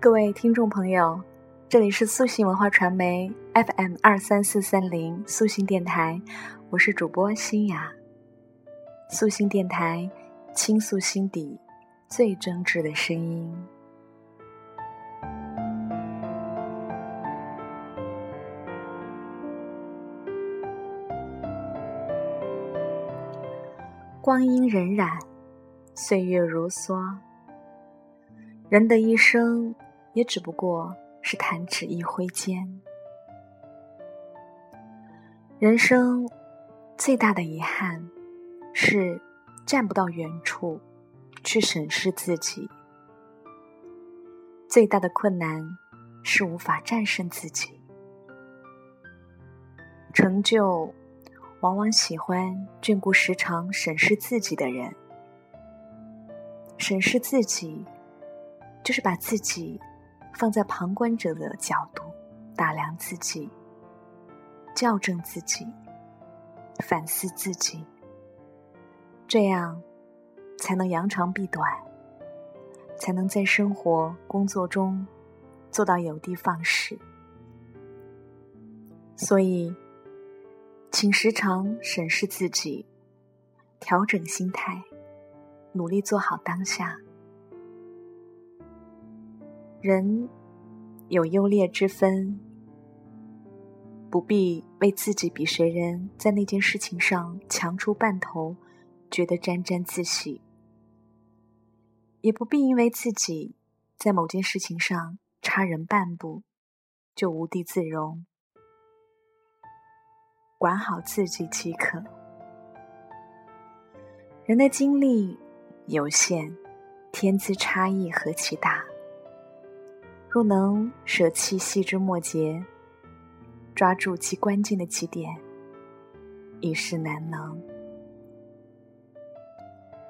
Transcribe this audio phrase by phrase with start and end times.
[0.00, 1.20] 各位听众朋友，
[1.68, 6.22] 这里是素心文化传媒 FM 二三四三零素心电台，
[6.70, 7.90] 我是主播新雅。
[9.10, 10.08] 素心电台，
[10.54, 11.58] 倾诉心底
[12.06, 13.52] 最真挚的声音。
[24.20, 25.20] 光阴荏苒，
[25.96, 27.16] 岁月如梭，
[28.68, 29.74] 人的一生
[30.12, 32.80] 也只不过是弹指一挥间。
[35.58, 36.28] 人生
[36.96, 38.08] 最大的遗憾
[38.72, 39.20] 是
[39.66, 40.80] 站不到远处
[41.42, 42.68] 去审视自己，
[44.68, 45.78] 最大的困难
[46.22, 47.80] 是无法战胜自己。
[50.12, 50.92] 成就。
[51.60, 54.94] 往往喜欢眷顾时常审视自己的人。
[56.76, 57.84] 审视自己，
[58.84, 59.80] 就是把自己
[60.34, 62.02] 放在旁观者的角度
[62.56, 63.48] 打量自己、
[64.74, 65.66] 校正自己、
[66.80, 67.84] 反思自己，
[69.26, 69.82] 这样
[70.58, 71.70] 才能扬长避短，
[72.96, 75.06] 才能在生活工作中
[75.70, 76.98] 做到有的放矢。
[79.16, 79.74] 所以。
[80.90, 82.86] 请时常审视自己，
[83.78, 84.82] 调整心态，
[85.72, 86.96] 努力做好当下。
[89.80, 90.28] 人
[91.08, 92.40] 有优劣之分，
[94.10, 98.56] 不必为自己比谁人在那件事情上强出半头，
[99.08, 100.40] 觉得沾沾自喜；
[102.22, 103.54] 也不必因为自己
[103.96, 106.42] 在某件事情上差人半步，
[107.14, 108.26] 就无地自容。
[110.58, 112.02] 管好自己即可。
[114.44, 115.38] 人的精力
[115.86, 116.52] 有限，
[117.12, 118.84] 天资差异何其大。
[120.28, 122.62] 若能舍弃细枝末节，
[123.74, 125.36] 抓住其关键的几点，
[126.60, 127.60] 已是难能。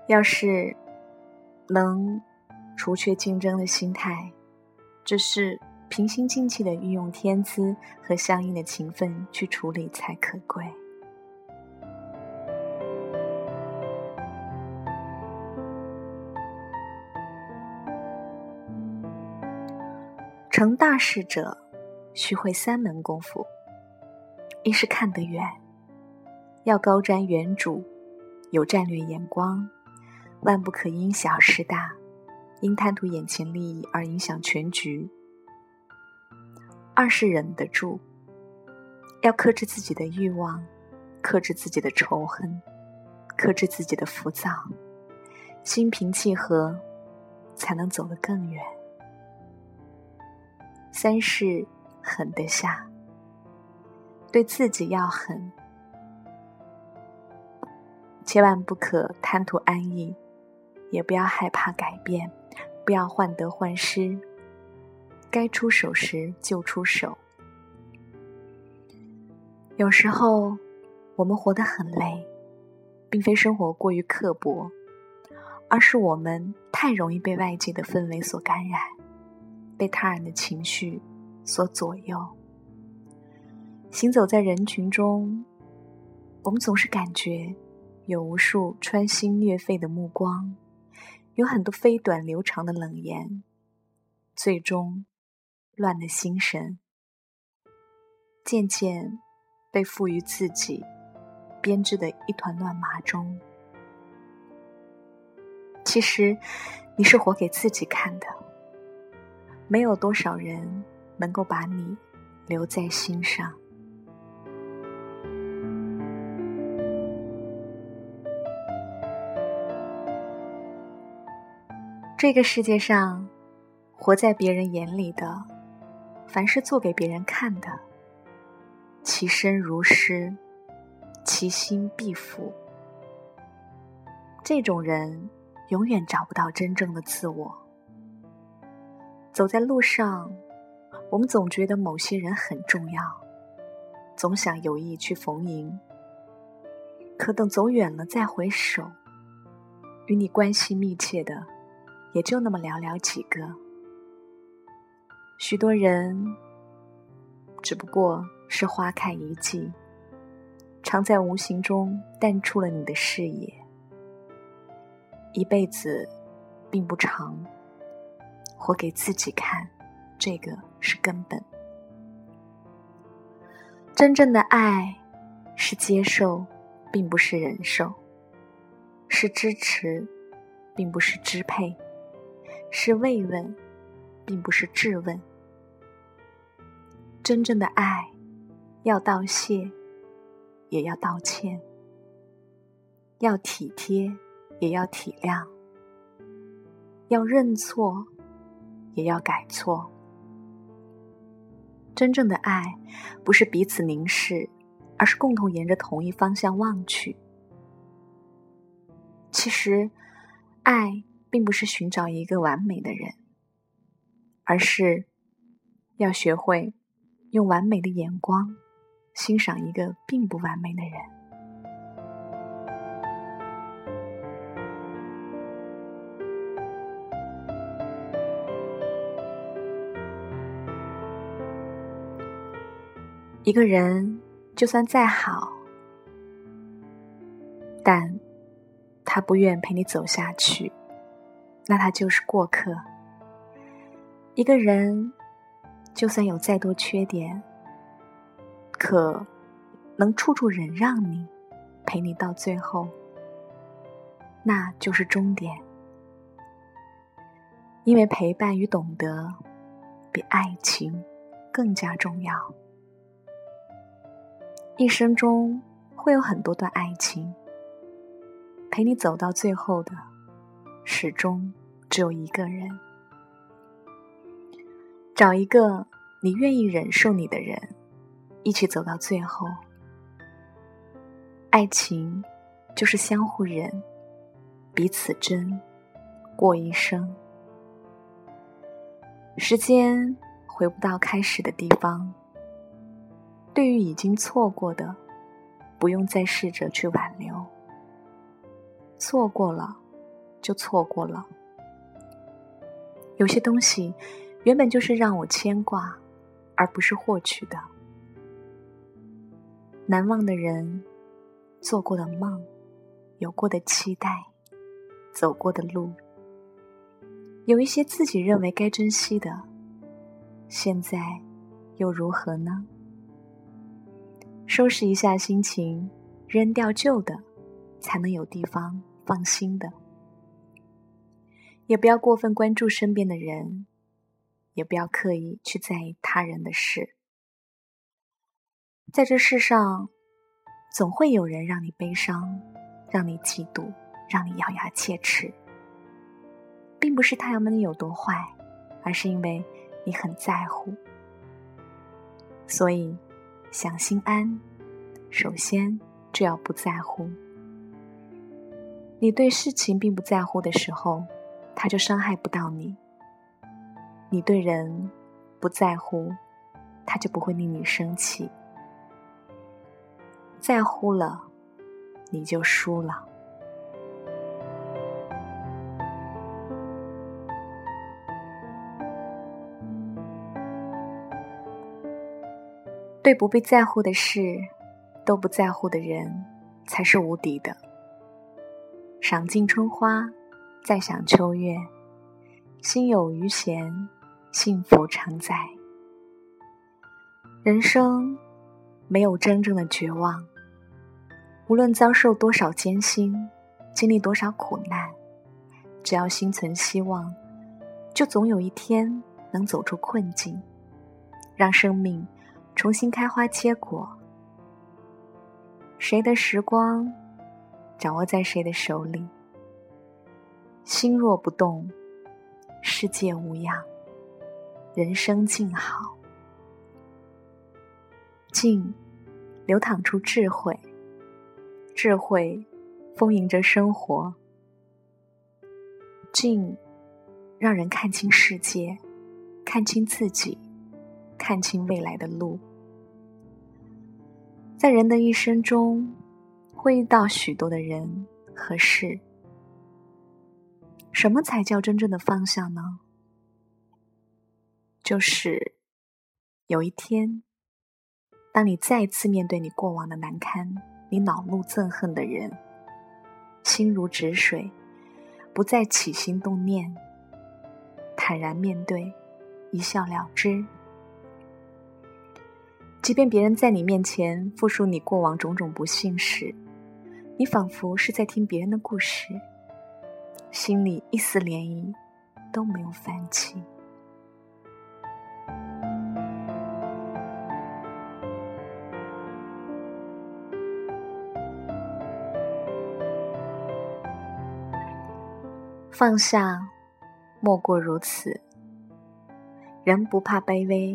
[0.09, 0.77] 要是
[1.69, 2.21] 能
[2.77, 4.33] 除却竞争的心态，
[5.05, 5.59] 只是。
[5.91, 10.63] 平心静气的运用天资和相应的勤奋去处理才可贵。
[20.59, 21.57] 成大事者，
[22.15, 23.47] 需会三门功夫：
[24.65, 25.41] 一是看得远，
[26.65, 27.81] 要高瞻远瞩，
[28.51, 29.71] 有战略眼光，
[30.41, 31.93] 万不可因小失大，
[32.61, 35.09] 因贪图眼前利益而影响全局。
[36.93, 38.01] 二是忍得住，
[39.23, 40.61] 要克制自己的欲望，
[41.23, 42.61] 克制自己的仇恨，
[43.37, 44.51] 克制自己的浮躁，
[45.63, 46.77] 心平气和，
[47.55, 48.61] 才能走得更远。
[51.01, 51.65] 三是
[52.03, 52.85] 狠得下，
[54.33, 55.53] 对自己要狠，
[58.25, 60.13] 千万不可贪图安逸，
[60.91, 62.29] 也不要害怕改变，
[62.85, 64.19] 不要患得患失。
[65.31, 67.17] 该出手时就出手。
[69.77, 70.59] 有时候，
[71.15, 72.27] 我们活得很累，
[73.09, 74.69] 并非生活过于刻薄，
[75.69, 78.81] 而是我们太容易被外界的氛围所感染，
[79.79, 81.01] 被他人的情绪
[81.45, 82.19] 所左右。
[83.91, 85.45] 行走在人群中，
[86.43, 87.55] 我们总是感觉
[88.07, 90.57] 有无数穿心裂肺的目光，
[91.37, 93.43] 有很多飞短流长的冷言，
[94.37, 95.07] 最终。
[95.77, 96.81] 乱了心神，
[98.45, 99.21] 渐渐
[99.71, 100.85] 被赋予自己
[101.63, 103.39] 编织的一团乱麻中。
[105.85, 106.37] 其实，
[106.97, 108.27] 你是活给自己看的，
[109.69, 110.85] 没有多少人
[111.17, 111.97] 能够把你
[112.47, 113.53] 留在心上。
[122.17, 123.29] 这个世界上，
[123.95, 125.45] 活在别人眼里的。
[126.27, 127.69] 凡是做给别人看的，
[129.03, 130.37] 其身如诗，
[131.25, 132.53] 其心必腐。
[134.45, 135.31] 这种人
[135.69, 137.68] 永远找不到真正的自我。
[139.39, 140.35] 走在路上，
[141.11, 143.01] 我们总觉得某些人很重要，
[144.17, 145.79] 总想有意去逢迎。
[147.17, 148.83] 可等走远了再回首，
[150.07, 151.47] 与你关系密切的，
[152.15, 153.55] 也就那么寥寥几个。
[155.39, 156.35] 许多人
[157.63, 159.73] 只不过是花开一季，
[160.83, 163.55] 常在无形中淡出了你的视野。
[165.33, 166.09] 一辈子
[166.73, 167.39] 并不长，
[168.59, 169.67] 活给自己看，
[170.19, 171.43] 这个是根本。
[173.95, 174.95] 真正的爱
[175.57, 176.45] 是接受，
[176.93, 177.87] 并不是忍受；
[179.09, 180.07] 是支持，
[180.75, 181.75] 并不是支配；
[182.71, 183.57] 是慰问，
[184.27, 185.21] 并不是质问。
[187.23, 188.11] 真正的爱，
[188.83, 189.71] 要道谢，
[190.69, 191.59] 也要道歉；
[193.19, 194.13] 要体贴，
[194.61, 195.47] 也要体谅；
[197.09, 198.07] 要认错，
[198.99, 199.89] 也要改错。
[201.95, 202.77] 真正的爱，
[203.25, 204.51] 不是彼此凝视，
[204.97, 207.17] 而是共同沿着同一方向望去。
[209.31, 209.89] 其实，
[210.65, 213.15] 爱并不是寻找一个完美的人，
[214.43, 215.07] 而是
[215.97, 216.75] 要学会
[217.31, 218.57] 用完美的眼光
[219.15, 221.18] 欣赏一个并不完美的人。
[233.49, 234.21] 一个人
[234.55, 235.51] 就算再好，
[237.83, 238.21] 但
[239.07, 240.71] 他不愿陪你走下去，
[241.67, 242.77] 那他就是过客。
[244.35, 245.15] 一个人
[245.95, 247.43] 就算有再多缺点，
[248.73, 249.27] 可
[249.97, 251.27] 能处处忍让你，
[251.87, 252.87] 陪你到最后，
[254.43, 255.59] 那就是终点。
[257.85, 259.33] 因为陪伴与懂得，
[260.13, 261.03] 比爱情
[261.51, 262.35] 更加重要。
[264.81, 265.61] 一生中
[265.97, 267.35] 会有很多段爱情，
[268.71, 269.93] 陪你走到最后的，
[270.85, 271.53] 始终
[271.91, 272.79] 只有一个人。
[275.17, 275.85] 找一个
[276.23, 277.61] 你愿意忍受你的人，
[278.45, 279.49] 一起走到最后。
[281.51, 282.23] 爱情
[282.77, 283.83] 就是相互忍，
[284.75, 285.61] 彼此真，
[286.37, 287.13] 过一生。
[289.39, 290.17] 时间
[290.47, 292.15] 回不到开始的地方。
[293.59, 294.95] 对于已经错过的，
[295.81, 297.45] 不用再试着去挽留。
[298.99, 299.77] 错过了，
[300.41, 301.27] 就错过了。
[303.17, 303.93] 有些东西，
[304.45, 305.93] 原本就是让我牵挂，
[306.55, 307.59] 而不是获取的。
[309.87, 310.85] 难忘的人，
[311.61, 312.41] 做过的梦，
[313.19, 314.09] 有过的期待，
[315.13, 315.91] 走过的路，
[317.47, 319.37] 有一些自己认为该珍惜的，
[320.49, 321.01] 现在
[321.79, 322.65] 又如何呢？
[324.49, 325.89] 收拾一下心情，
[326.27, 327.23] 扔掉旧的，
[327.81, 329.71] 才能有地方放心的。
[331.67, 333.67] 也不要过分关注身边的人，
[334.55, 336.97] 也不要刻意去在意他人的事。
[338.91, 339.91] 在这世上，
[340.75, 342.41] 总会有人让你悲伤，
[342.91, 343.71] 让你嫉妒，
[344.09, 345.31] 让你咬牙切齿。
[346.81, 348.15] 并不是他们有多坏，
[348.83, 349.45] 而是因为
[349.85, 350.75] 你很在乎，
[352.47, 352.97] 所以。
[353.51, 354.39] 想心安，
[355.09, 355.81] 首先
[356.13, 357.09] 就要不在乎。
[358.99, 361.03] 你对事情并不在乎的时候，
[361.55, 362.77] 他就伤害不到你；
[364.11, 364.91] 你对人
[365.41, 366.13] 不在乎，
[366.85, 368.29] 他就不会令你生气。
[370.39, 371.23] 在乎了，
[372.11, 373.08] 你就输了。
[383.03, 384.39] 对不被在乎的事，
[385.05, 386.25] 都不在乎的人，
[386.67, 387.57] 才是无敌的。
[389.01, 390.07] 赏尽春花，
[390.65, 391.57] 再赏秋月，
[392.61, 393.73] 心有余闲，
[394.33, 395.35] 幸福常在。
[397.45, 398.19] 人生
[398.89, 400.23] 没有真正的绝望，
[401.47, 403.15] 无论遭受多少艰辛，
[403.73, 404.91] 经历多少苦难，
[405.85, 407.15] 只要心存希望，
[407.95, 410.39] 就总有一天能走出困境，
[411.37, 412.07] 让生命。
[412.59, 413.89] 重新开花结果，
[415.79, 416.93] 谁的时光
[417.79, 419.07] 掌握在谁的手里？
[420.65, 421.71] 心若不动，
[422.61, 423.63] 世界无恙，
[424.75, 425.97] 人生静好。
[428.33, 428.75] 静，
[429.47, 430.59] 流淌出智慧，
[431.77, 432.45] 智慧
[432.97, 434.13] 丰盈着生活。
[436.13, 436.57] 静，
[437.39, 438.77] 让人看清世界，
[439.45, 440.37] 看清自己，
[441.17, 442.37] 看清未来的路。
[444.59, 445.95] 在人的一生中，
[446.53, 448.99] 会遇到许多的人和事。
[450.91, 452.81] 什么才叫真正的放下呢？
[454.83, 455.55] 就是
[456.49, 457.23] 有一天，
[458.33, 460.53] 当你再次面对你过往的难堪，
[460.91, 462.37] 你恼怒憎恨的人，
[463.45, 464.51] 心如止水，
[465.33, 466.75] 不再起心动念，
[467.97, 468.93] 坦然面对，
[469.53, 470.45] 一笑了之。
[472.81, 476.35] 即便别人在你面前复述你过往种种不幸时，
[477.19, 479.09] 你仿佛是在听别人的故事，
[480.31, 481.75] 心里一丝涟漪
[482.33, 483.43] 都没有泛起。
[495.71, 496.49] 放下，
[497.21, 498.19] 莫过如此。
[499.63, 500.75] 人不怕卑微，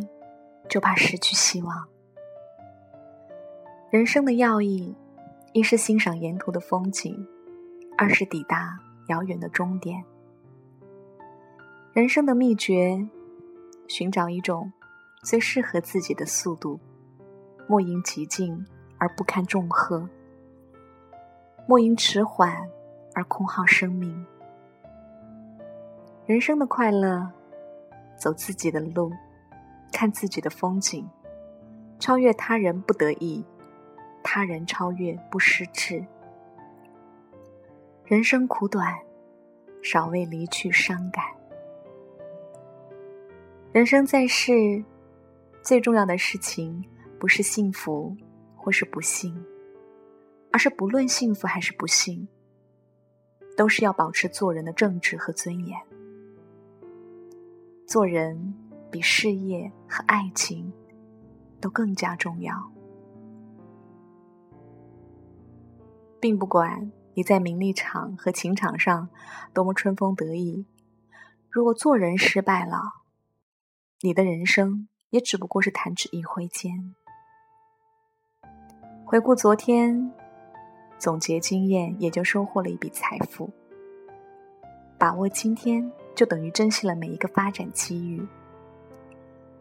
[0.69, 1.92] 就怕失去希望。
[3.93, 4.95] 人生的要义，
[5.51, 7.15] 一是欣赏沿途的风景，
[7.95, 8.75] 二是抵达
[9.09, 10.03] 遥远的终点。
[11.93, 13.07] 人生的秘诀，
[13.87, 14.73] 寻找一种
[15.21, 16.79] 最适合自己的速度，
[17.67, 18.65] 莫因急进
[18.97, 20.09] 而不堪重荷，
[21.67, 22.67] 莫因迟缓
[23.13, 24.25] 而空耗生命。
[26.25, 27.31] 人生的快乐，
[28.17, 29.11] 走自己的路，
[29.91, 31.07] 看自己的风景，
[31.99, 33.45] 超越他人不得意，
[34.23, 36.03] 他人超越不失志。
[38.05, 38.93] 人生苦短，
[39.81, 41.23] 少为离去伤感。
[43.71, 44.83] 人生在世，
[45.61, 46.83] 最重要的事情
[47.19, 48.15] 不是幸福
[48.55, 49.35] 或是不幸，
[50.51, 52.27] 而是不论幸福还是不幸，
[53.57, 55.79] 都是要保持做人的正直和尊严。
[57.87, 58.53] 做人
[58.91, 60.71] 比事业和爱情
[61.59, 62.71] 都更加重要，
[66.23, 69.09] 并不管你在名利场和情场上
[69.53, 70.65] 多么春风得意，
[71.49, 72.77] 如果做人失败了，
[73.99, 76.95] 你的人生也只不过是弹指一挥间。
[79.03, 80.13] 回顾昨天，
[80.97, 83.51] 总结经验，也就收获了一笔财富。
[84.97, 85.91] 把握今天。
[86.15, 88.25] 就等于珍惜了每一个发展机遇，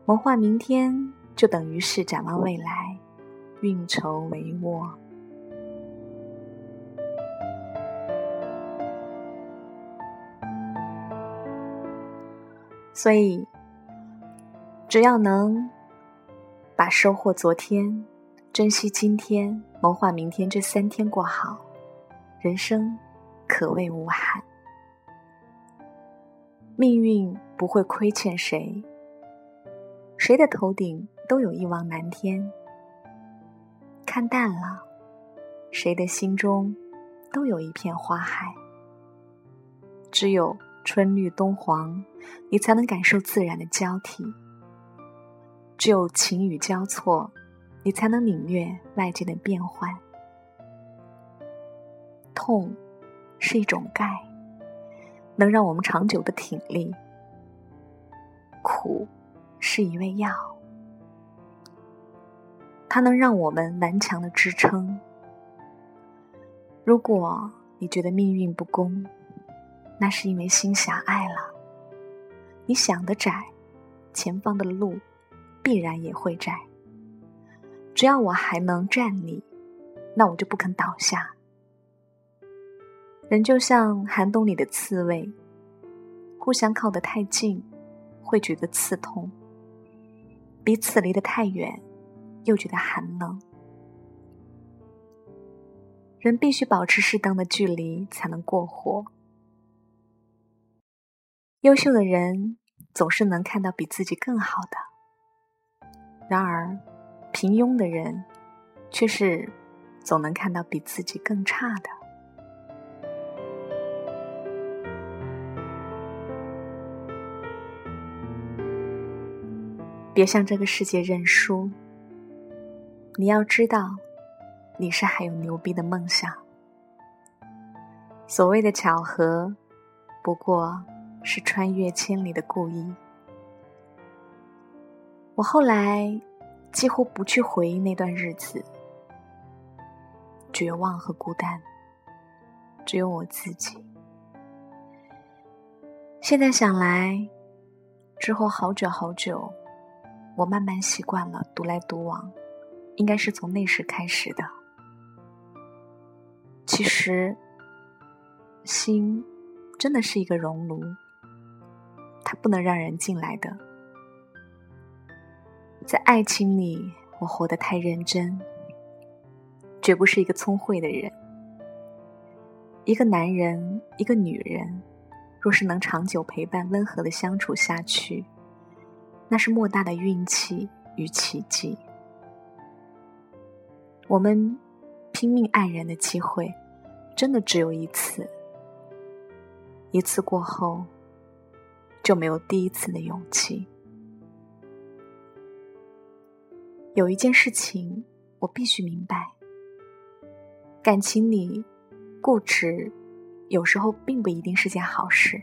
[0.05, 2.99] 谋划明天就等于是展望未来，
[3.63, 5.02] 运筹帷幄。
[12.95, 13.47] 所以，
[14.89, 15.71] 只要能
[16.77, 18.05] 把收获昨天、
[18.53, 21.59] 珍惜今天、谋划明天这三天过好，
[22.41, 22.99] 人生
[23.49, 24.43] 可谓无憾。
[26.77, 28.83] 命运不会亏欠谁，
[30.19, 32.53] 谁的头顶都有一望蓝天。
[34.05, 34.83] 看淡了，
[35.71, 36.75] 谁的心中
[37.33, 38.53] 都有一片花海。
[40.11, 42.05] 只有春绿冬黄，
[42.51, 44.25] 你才能感受自然的交替；
[45.77, 47.31] 只有晴雨交错，
[47.83, 49.97] 你才能领略外界的变幻。
[52.35, 52.75] 痛，
[53.39, 54.07] 是一种钙。
[55.35, 56.95] 能让我们长久的挺立，
[58.61, 59.09] 苦
[59.59, 60.31] 是一味药，
[62.87, 65.01] 它能让我们顽强的支撑。
[66.85, 69.07] 如果你觉得命运不公，
[70.03, 71.55] 那是因为心狭隘了。
[72.67, 73.41] 你想的窄，
[74.13, 74.99] 前方的路
[75.63, 76.59] 必然也会窄。
[77.95, 79.45] 只要我还能站立，
[80.17, 81.37] 那我就不肯倒下。
[83.29, 85.31] 人就像寒冬里的刺猬，
[86.37, 87.63] 互相靠得太近，
[88.25, 89.31] 会觉得刺痛；
[90.65, 91.81] 彼此离得太远，
[92.43, 93.41] 又觉得寒冷。
[96.19, 99.05] 人必须保持适当的距离，才能过活。
[101.63, 102.57] 优秀的人
[102.93, 105.89] 总是能看到比自己更好的，
[106.29, 106.77] 然而，
[107.31, 108.25] 平庸的人
[108.91, 109.49] 却是
[110.01, 111.89] 总能看到比自己更差的。
[120.13, 121.71] 别向这个世界认输。
[123.15, 123.95] 你要知道，
[124.79, 126.29] 你是还有牛逼的梦想。
[128.27, 129.55] 所谓的巧合，
[130.25, 130.83] 不过
[131.23, 132.95] 是穿越千里的故意。
[135.35, 136.21] 我后来
[136.73, 138.65] 几乎不去回忆那段日子，
[140.53, 141.61] 绝望和孤单，
[142.85, 143.77] 只有我自己。
[146.21, 147.29] 现在想来，
[148.19, 149.53] 之后好久好久。
[150.35, 152.33] 我慢慢习惯了独来独往，
[152.97, 154.43] 应该是从那时开始的。
[156.67, 157.37] 其实，
[158.65, 159.23] 心
[159.79, 160.81] 真的是一个熔炉，
[162.25, 163.57] 它不能让人进来的。
[165.87, 168.39] 在爱情里，我活得太认真，
[169.81, 171.13] 绝不是一个聪慧的人。
[172.85, 174.83] 一个男人，一个女人，
[175.41, 178.25] 若是能长久陪伴、温和的相处下去。
[179.29, 181.79] 那是莫大的运气与奇迹。
[184.09, 184.59] 我们
[185.13, 186.53] 拼命爱人的机会，
[187.17, 188.29] 真的只有一次。
[189.91, 190.85] 一次过后，
[192.03, 193.67] 就没有第一次的勇气。
[196.95, 198.05] 有一件事情，
[198.39, 199.33] 我必须明白：
[200.83, 201.65] 感情里
[202.21, 202.93] 固执，
[203.49, 205.41] 有时候并不一定是件好事。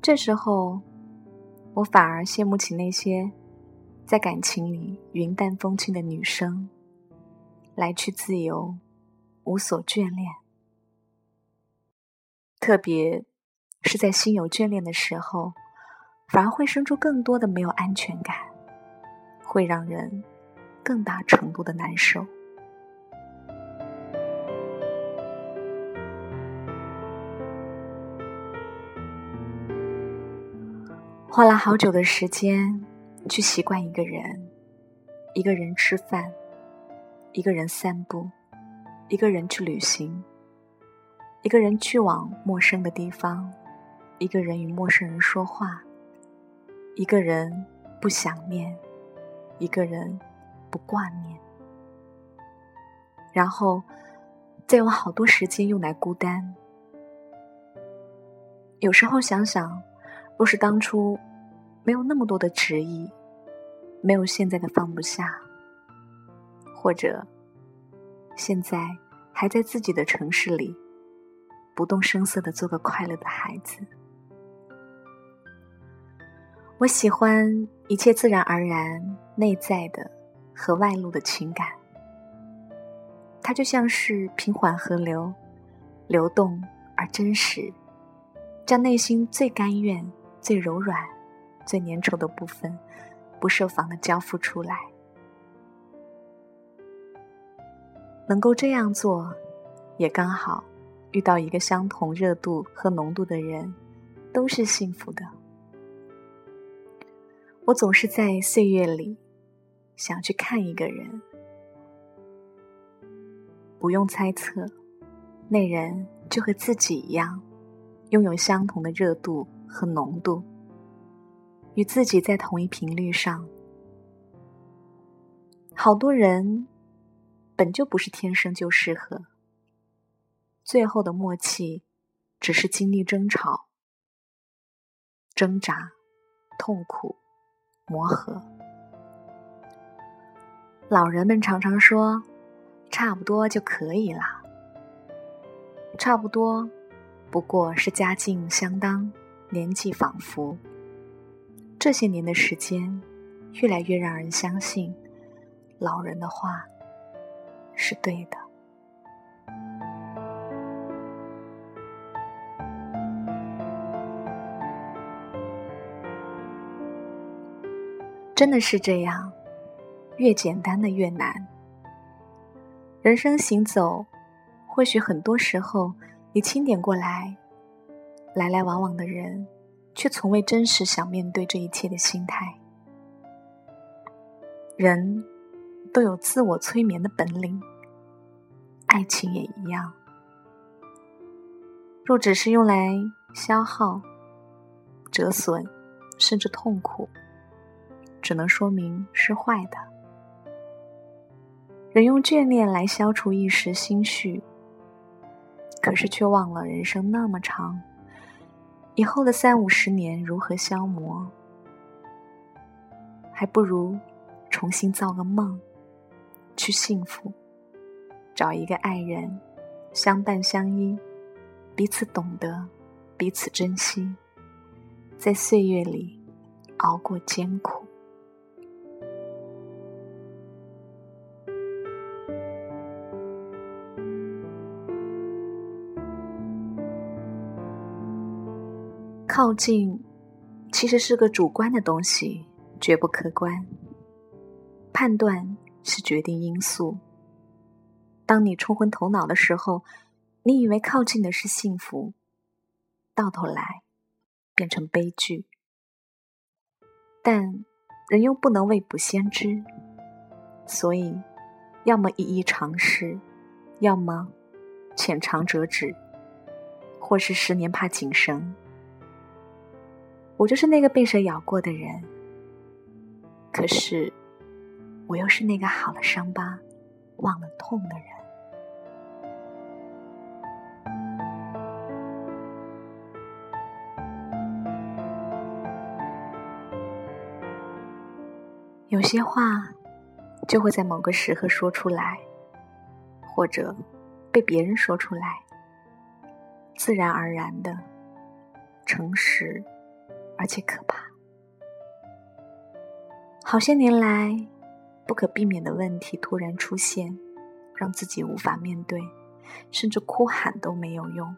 [0.00, 0.80] 这时候，
[1.74, 3.30] 我反而羡慕起那些
[4.04, 6.68] 在感情里云淡风轻的女生，
[7.74, 8.76] 来去自由，
[9.44, 10.28] 无所眷恋。
[12.60, 13.24] 特别
[13.84, 15.52] 是在心有眷恋的时候，
[16.28, 18.36] 反而会生出更多的没有安全感。
[19.44, 20.24] 会让人
[20.82, 22.26] 更大程度的难受。
[31.28, 32.82] 花了好久的时间
[33.28, 34.50] 去习惯一个人，
[35.34, 36.32] 一个人吃饭，
[37.32, 38.30] 一个人散步，
[39.08, 40.24] 一个人去旅行，
[41.42, 43.52] 一个人去往陌生的地方，
[44.22, 45.82] 一个人与陌生人说话，
[46.94, 47.66] 一个人
[48.00, 48.72] 不想念。
[49.58, 50.18] 一个人
[50.70, 51.38] 不挂念，
[53.32, 53.80] 然后
[54.66, 56.54] 再用好多时间用来孤单。
[58.80, 59.80] 有时候想想，
[60.36, 61.16] 若是当初
[61.84, 63.08] 没有那么多的执意，
[64.02, 65.40] 没有现在的放不下，
[66.74, 67.24] 或者
[68.36, 68.84] 现在
[69.32, 70.76] 还在自己的城市里，
[71.76, 73.86] 不动声色的做个快乐的孩子。
[76.82, 77.46] 我喜欢
[77.86, 80.10] 一切自然而然、内在的
[80.52, 81.68] 和外露的情感，
[83.40, 85.32] 它就像是平缓河流，
[86.08, 86.60] 流动
[86.96, 87.72] 而真实，
[88.66, 90.04] 将内心最甘愿、
[90.40, 90.98] 最柔软、
[91.64, 92.76] 最粘稠的部分，
[93.38, 94.76] 不设防的交付出来。
[98.28, 99.32] 能够这样做，
[99.98, 100.64] 也刚好
[101.12, 103.72] 遇到一个相同热度和浓度的人，
[104.34, 105.24] 都是幸福的。
[107.64, 109.16] 我总是在岁月里
[109.94, 111.22] 想去看一个人，
[113.78, 114.66] 不用猜测，
[115.48, 117.40] 那人就和自己一样，
[118.10, 120.42] 拥有相同的热度和浓度，
[121.74, 123.48] 与自己在同一频率上。
[125.72, 126.66] 好多人
[127.54, 129.26] 本就不是天生就适合，
[130.64, 131.84] 最后的默契
[132.40, 133.68] 只是经历争吵、
[135.32, 135.92] 挣扎、
[136.58, 137.21] 痛苦。
[137.92, 138.40] 磨合，
[140.88, 142.22] 老人们常常说
[142.90, 144.20] ：“差不多就可以了。”
[145.98, 146.66] 差不多，
[147.30, 149.12] 不过是家境相当，
[149.50, 150.56] 年纪仿佛。
[151.78, 153.02] 这些年的时间，
[153.60, 154.94] 越来越让人相信，
[155.78, 156.64] 老人的话
[157.74, 158.38] 是对的。
[168.34, 169.32] 真的是这样，
[170.16, 171.46] 越简单的越难。
[173.00, 174.04] 人生行走，
[174.66, 175.92] 或许很多时候，
[176.32, 177.36] 你清点过来，
[178.34, 179.46] 来来往往的人，
[179.94, 182.54] 却从未真实想面对这一切的心态。
[184.76, 185.24] 人
[185.92, 187.60] 都有自我催眠的本领，
[188.86, 189.92] 爱情也一样。
[192.04, 192.92] 若只是用来
[193.34, 194.00] 消耗、
[195.10, 195.64] 折损，
[196.18, 197.08] 甚至痛苦。
[198.22, 199.76] 只能说明是坏的。
[201.92, 204.40] 人用眷恋来消除一时心绪，
[205.82, 207.78] 可是却忘了人生那么长，
[208.94, 211.30] 以后的三五十年如何消磨？
[213.30, 213.98] 还不如
[214.48, 215.60] 重新造个梦，
[216.56, 217.30] 去幸福，
[218.34, 219.38] 找一个爱人，
[219.92, 220.96] 相伴相依，
[221.74, 222.64] 彼此懂得，
[223.16, 224.14] 彼此珍惜，
[225.18, 226.18] 在岁月里
[226.78, 227.81] 熬过艰苦。
[239.34, 239.98] 靠近，
[240.72, 242.44] 其实是个主观的东西，
[242.78, 243.66] 绝不客观。
[244.92, 246.98] 判断是决定因素。
[248.26, 249.84] 当你冲昏头脑的时候，
[250.42, 252.12] 你以为靠近的是幸福，
[253.14, 253.80] 到头来
[254.54, 255.46] 变成悲剧。
[257.22, 257.64] 但
[258.10, 259.64] 人又不能未卜先知，
[260.66, 261.18] 所以
[261.84, 263.18] 要么一一尝试，
[263.80, 264.28] 要么
[264.94, 265.96] 浅尝辄止，
[267.00, 268.54] 或是十年怕井绳。
[270.42, 272.02] 我就是那个被蛇咬过的人，
[273.52, 274.12] 可是
[275.06, 276.58] 我又是那个好了伤疤
[277.18, 278.06] 忘了痛的人。
[288.88, 289.62] 有些话
[290.48, 292.18] 就会在某个时刻说出来，
[293.20, 293.72] 或者
[294.32, 295.38] 被别人说出来，
[296.74, 297.78] 自然而然的
[298.84, 299.62] 诚实。
[300.36, 301.02] 而且可怕。
[303.44, 304.34] 好些年来，
[305.06, 307.18] 不可避免的问题突然出现，
[307.76, 309.00] 让自己无法面对，
[309.70, 311.34] 甚至哭喊都没有用。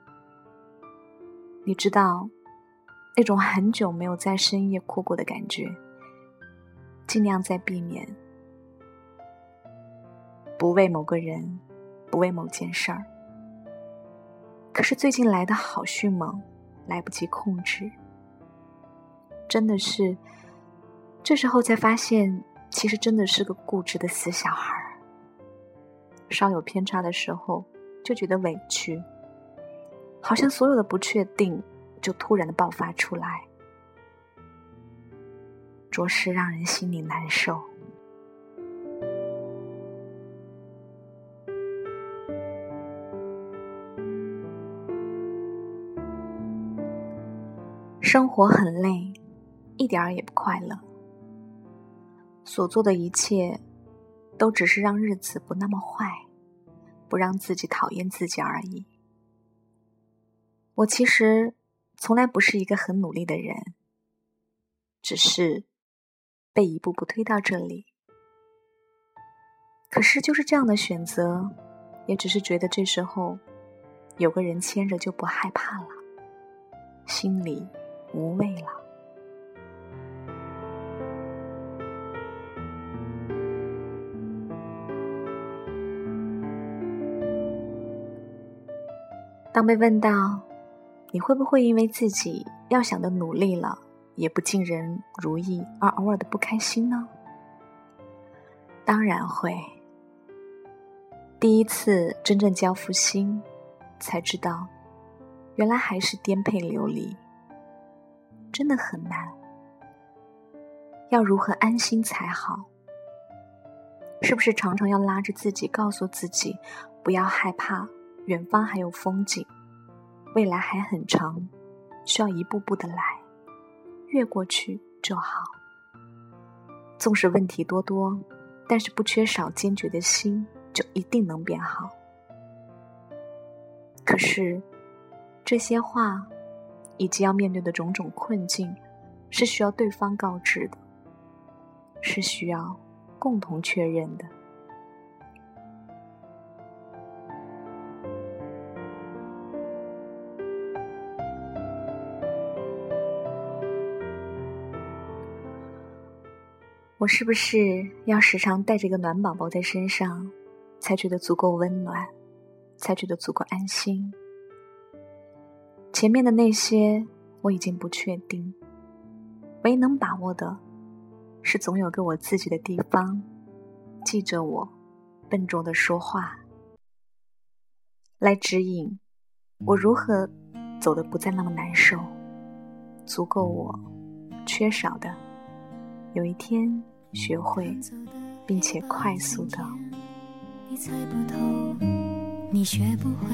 [1.64, 2.28] 你知道，
[3.16, 5.74] 那种很久没有在深夜哭过的感觉，
[7.06, 8.06] 尽量在避免，
[10.58, 11.58] 不为某个人，
[12.10, 13.02] 不为某件事儿。
[14.72, 16.42] 可是最近来的好迅猛，
[16.86, 17.90] 来不及控制。
[19.48, 20.16] 真的是，
[21.22, 24.82] 这时候才发现，其实真的是个固执的死小孩儿。
[26.28, 27.64] 稍有偏差的时候，
[28.04, 29.00] 就觉得委屈，
[30.20, 31.62] 好像所有的不确定
[32.00, 33.44] 就突然的爆发出来，
[35.88, 37.62] 着实让人心里难受。
[48.00, 49.13] 生活很累。
[49.84, 50.80] 一点儿也不快乐，
[52.42, 53.60] 所做的一切
[54.38, 56.06] 都只是让日子不那么坏，
[57.06, 58.86] 不让自己讨厌自己而已。
[60.76, 61.54] 我其实
[61.98, 63.74] 从来不是一个很努力的人，
[65.02, 65.64] 只是
[66.54, 67.84] 被一步步推到这里。
[69.90, 71.50] 可是就是这样的选择，
[72.06, 73.38] 也只是觉得这时候
[74.16, 75.88] 有个人牵着就不害怕了，
[77.06, 77.68] 心里
[78.14, 78.83] 无畏了。
[89.54, 90.40] 当被问到
[91.12, 93.78] 你会不会因为自己要想的努力了
[94.16, 97.08] 也不尽人如意而偶尔的不开心呢？
[98.84, 99.54] 当然会。
[101.38, 103.40] 第一次真正交付心，
[104.00, 104.66] 才知道
[105.54, 107.16] 原来还是颠沛流离，
[108.50, 109.28] 真的很难。
[111.10, 112.64] 要如何安心才好？
[114.20, 116.56] 是不是常常要拉着自己，告诉自己
[117.04, 117.88] 不要害怕？
[118.26, 119.46] 远方还有风景，
[120.34, 121.46] 未来还很长，
[122.04, 122.96] 需要一步步的来，
[124.08, 125.44] 越过去就好。
[126.98, 128.18] 纵使问题多多，
[128.68, 131.90] 但是不缺少坚决的心，就一定能变好。
[134.04, 134.62] 可是，
[135.44, 136.26] 这些话，
[136.96, 138.74] 以及要面对的种种困境，
[139.28, 140.78] 是需要对方告知的，
[142.00, 142.74] 是需要
[143.18, 144.24] 共同确认的。
[157.04, 160.26] 我是不是要时常带着一个暖宝宝在身上，
[160.80, 162.02] 才觉得足够温暖，
[162.78, 164.10] 才觉得足够安心？
[165.92, 167.06] 前面的那些
[167.42, 168.54] 我已经不确定，
[169.64, 170.56] 唯一能把握的，
[171.42, 173.22] 是总有个我自己的地方，
[174.06, 174.66] 记着我
[175.28, 176.34] 笨重的说话，
[178.18, 178.98] 来指引
[179.66, 180.26] 我如何
[180.80, 181.98] 走得不再那么难受，
[183.04, 183.78] 足够我
[184.46, 185.14] 缺少的，
[186.14, 186.82] 有一天。
[187.14, 187.74] 学会，
[188.44, 189.58] 并且快速的。
[190.68, 191.38] 你猜不透，
[192.50, 193.26] 你学不会。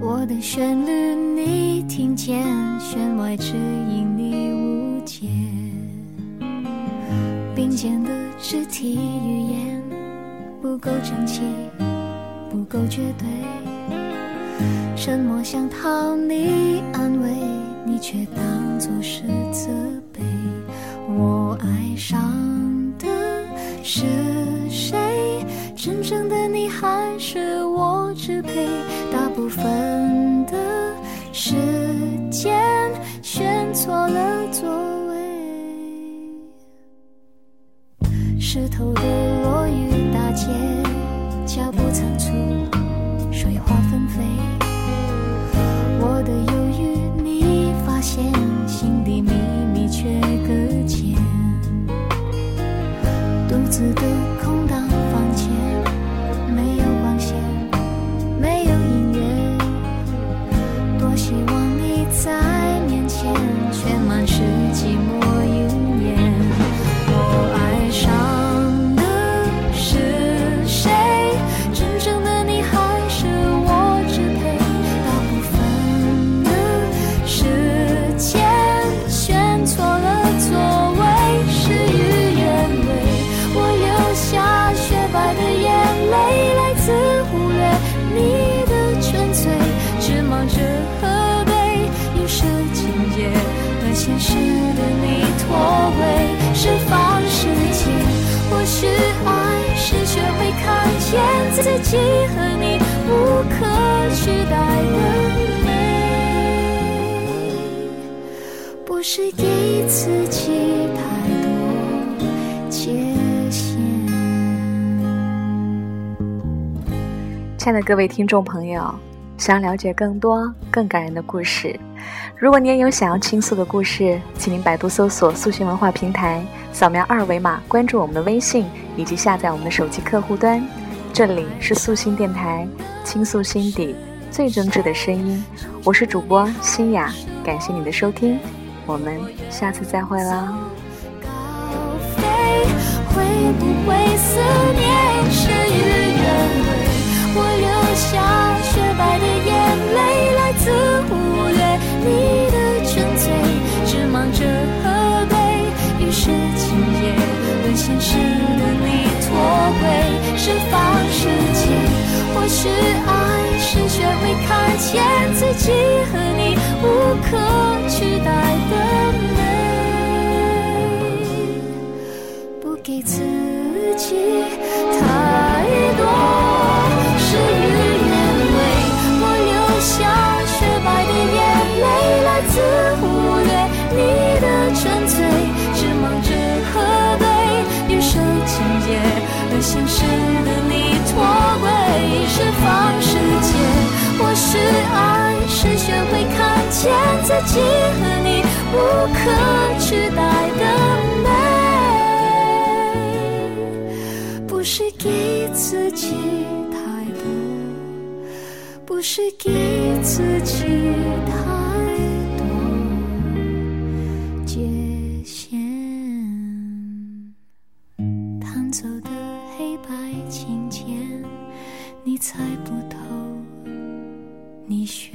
[0.00, 2.44] 我的旋律你听见，
[2.78, 5.26] 弦外之音你误解。
[7.54, 9.82] 并肩的肢体语言
[10.60, 11.40] 不够整齐，
[12.50, 13.26] 不够绝对。
[14.96, 17.30] 沉默想讨你安慰，
[17.86, 19.68] 你却当作是责
[20.12, 20.20] 备。
[21.18, 22.32] 我爱上
[22.98, 23.06] 的
[23.82, 24.04] 是
[24.70, 25.44] 谁？
[25.76, 28.66] 真正的你还是我支配？
[29.12, 30.94] 大部分的
[31.32, 31.54] 时
[32.30, 32.90] 间
[33.22, 34.68] 选错了座
[35.08, 35.16] 位，
[38.40, 39.02] 湿透的
[101.98, 102.78] 和你
[103.08, 103.10] 无
[103.50, 103.54] 可
[104.14, 104.54] 取代
[104.92, 104.96] 的
[105.64, 105.68] 美，
[108.86, 111.00] 不是给自己太
[111.42, 111.46] 多
[112.70, 112.92] 界
[113.50, 113.76] 限。
[117.58, 118.94] 亲爱的各位听众朋友。
[119.38, 121.76] 想要了解更多更感人的故事，
[122.36, 126.40] 如果你也有想要倾诉的故事，请您百度搜索“素心文化平台”，
[126.72, 130.64] 扫描二维码关注我们的微信，以及下载我们的手机客户端。
[131.14, 132.66] 这里是素心电台，
[133.04, 133.94] 倾诉心底
[134.30, 135.44] 最真挚的声音。
[135.84, 137.12] 我是主播新雅，
[137.44, 138.38] 感谢你的收听，
[138.86, 139.20] 我们
[139.50, 140.56] 下次再会啦。
[143.14, 143.22] 会
[143.58, 144.40] 不会思
[144.72, 145.76] 念事与
[146.16, 146.24] 愿
[146.64, 146.68] 违？
[147.36, 148.80] 我留下雪。
[148.96, 149.50] 白的眼
[149.94, 149.98] 泪
[150.36, 150.70] 来自
[151.08, 151.10] 忽
[151.48, 151.60] 略
[152.04, 152.41] 你
[159.78, 159.80] 会，
[160.36, 160.74] 释放
[161.10, 161.20] 世
[161.54, 161.60] 界。
[162.34, 163.10] 或许爱
[163.58, 164.90] 是学会看见
[165.34, 165.70] 自己
[166.10, 166.40] 和你
[166.82, 166.84] 无
[167.22, 167.28] 可
[167.88, 168.26] 取代
[168.70, 168.72] 的
[169.36, 169.40] 美，
[172.60, 173.14] 不给自
[173.96, 174.04] 己
[174.98, 175.00] 太
[175.96, 176.41] 多。
[197.32, 197.64] 自己和
[198.22, 198.76] 你无
[199.14, 199.20] 可
[199.80, 200.62] 取代的
[201.24, 201.26] 美，
[204.46, 206.12] 不是给自己
[206.70, 206.76] 太
[207.14, 207.24] 多，
[208.84, 209.50] 不是给
[210.02, 210.66] 自己
[211.26, 211.32] 太
[212.36, 212.44] 多
[214.44, 214.60] 界
[215.24, 215.58] 限。
[218.38, 219.08] 弹奏的
[219.56, 219.88] 黑白
[220.28, 220.84] 琴键。
[222.04, 222.98] 你猜不透，
[224.66, 225.12] 你学。